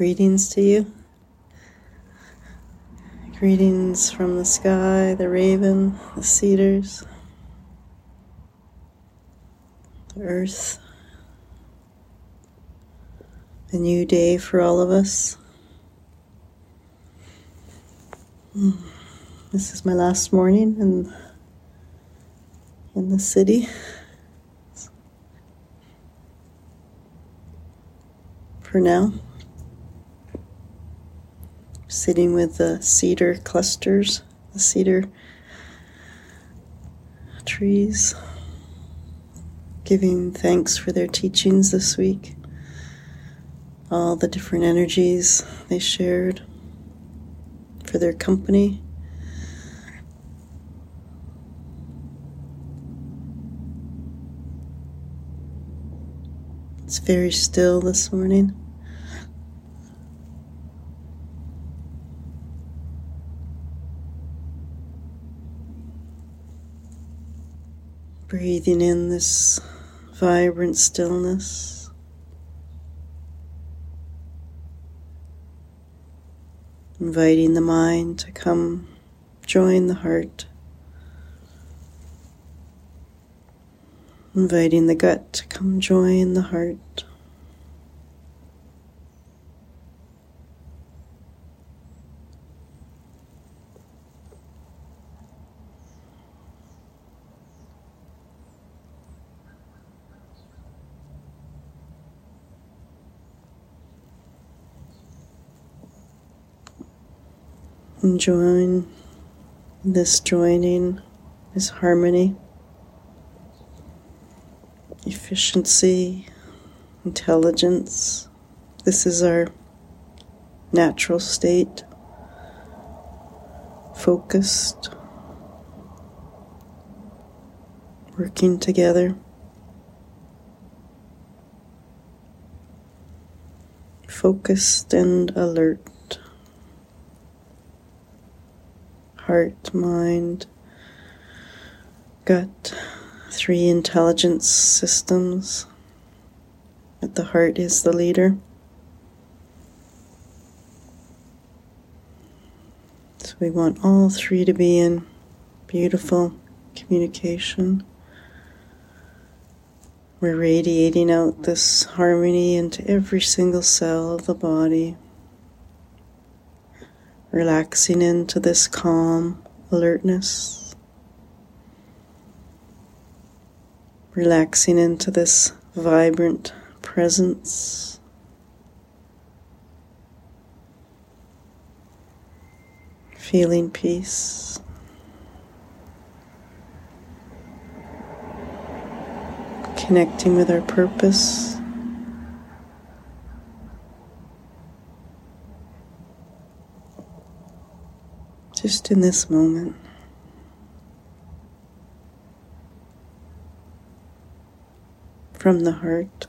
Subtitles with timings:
[0.00, 0.90] Greetings to you.
[3.38, 7.04] Greetings from the sky, the raven, the cedars,
[10.16, 10.78] the earth.
[13.72, 15.36] A new day for all of us.
[18.54, 18.70] Hmm.
[19.52, 21.14] This is my last morning in,
[22.94, 23.68] in the city.
[28.62, 29.12] For now
[31.90, 34.22] sitting with the cedar clusters,
[34.52, 35.04] the cedar
[37.44, 38.14] trees,
[39.84, 42.36] giving thanks for their teachings this week,
[43.90, 46.42] all the different energies they shared,
[47.84, 48.80] for their company.
[56.84, 58.54] It's very still this morning.
[68.30, 69.58] Breathing in this
[70.12, 71.90] vibrant stillness.
[77.00, 78.86] Inviting the mind to come
[79.44, 80.46] join the heart.
[84.36, 87.04] Inviting the gut to come join the heart.
[108.02, 108.90] And join
[109.84, 111.00] this joining,
[111.54, 112.34] this harmony,
[115.06, 116.26] efficiency,
[117.04, 118.28] intelligence.
[118.84, 119.48] This is our
[120.72, 121.84] natural state,
[123.94, 124.90] focused,
[128.16, 129.16] working together.
[134.08, 135.80] Focused and alert.
[139.26, 140.46] Heart, mind,
[142.24, 142.74] gut,
[143.30, 145.66] three intelligence systems.
[147.00, 148.36] But the heart is the leader.
[153.18, 155.06] So we want all three to be in
[155.66, 156.34] beautiful
[156.74, 157.84] communication.
[160.20, 164.96] We're radiating out this harmony into every single cell of the body
[167.30, 170.74] relaxing into this calm alertness,
[174.14, 176.52] relaxing into this vibrant
[176.82, 178.00] presence.
[183.14, 184.58] Feeling peace.
[189.76, 191.59] Connecting with our purpose.
[198.60, 199.74] Just in this moment.
[205.32, 206.26] From the heart,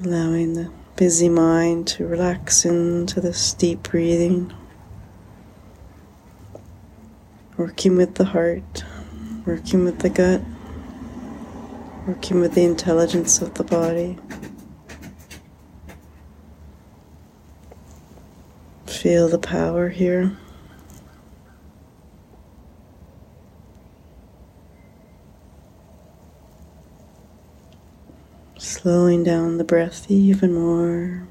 [0.00, 4.54] allowing the busy mind to relax into this deep breathing,
[7.56, 8.84] working with the heart,
[9.44, 10.40] working with the gut,
[12.06, 14.16] working with the intelligence of the body.
[19.04, 20.34] Feel the power here.
[28.56, 31.28] Slowing down the breath even more.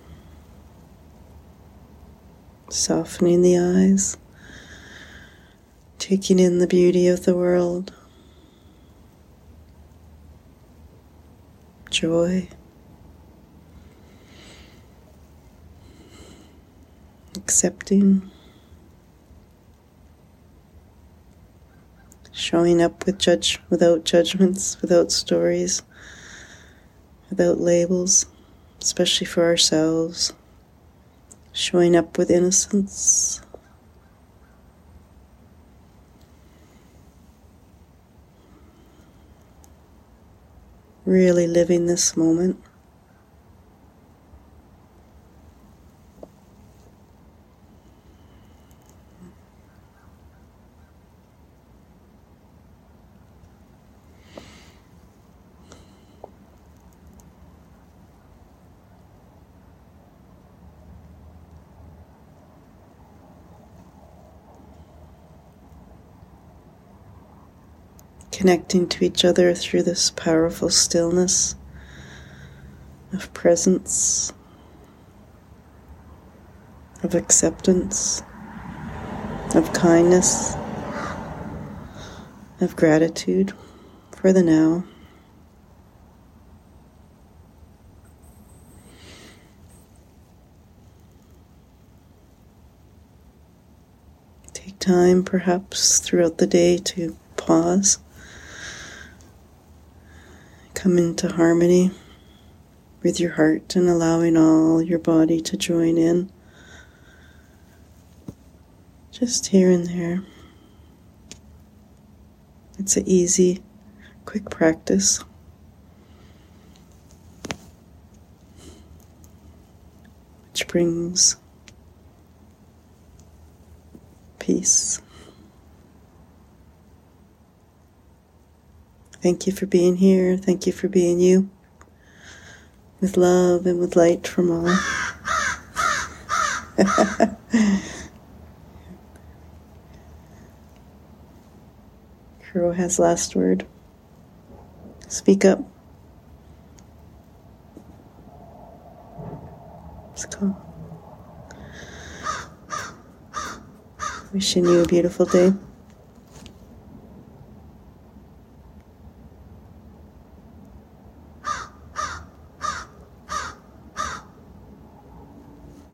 [2.69, 4.17] Softening the eyes.
[5.97, 7.91] Taking in the beauty of the world.
[11.89, 12.50] Joy.
[17.38, 18.30] Accepting,
[22.31, 25.83] showing up with judge without judgments, without stories,
[27.30, 28.25] without labels,
[28.81, 30.33] especially for ourselves,
[31.51, 33.41] showing up with innocence.
[41.06, 42.63] Really living this moment.
[68.44, 71.56] Connecting to each other through this powerful stillness
[73.13, 74.34] of presence,
[77.01, 78.22] of acceptance,
[79.56, 80.56] of kindness,
[82.60, 83.54] of gratitude
[84.12, 84.84] for the now.
[94.54, 98.02] Take time, perhaps, throughout the day to pause,
[100.83, 101.89] come into harmony
[103.03, 106.30] with your heart and allowing all your body to join in.
[109.09, 110.21] Just here and there.
[112.77, 113.63] It's an easy,
[114.25, 115.24] quick practice.
[120.51, 121.38] Which brings
[124.38, 125.01] peace.
[129.24, 130.36] Thank you for being here.
[130.36, 131.50] Thank you for being you.
[133.00, 134.75] With love and with light from all.
[142.52, 143.66] Crow has last word.
[145.08, 145.62] Speak up.
[150.10, 150.54] Let's go.
[154.34, 155.54] Wishing you a beautiful day.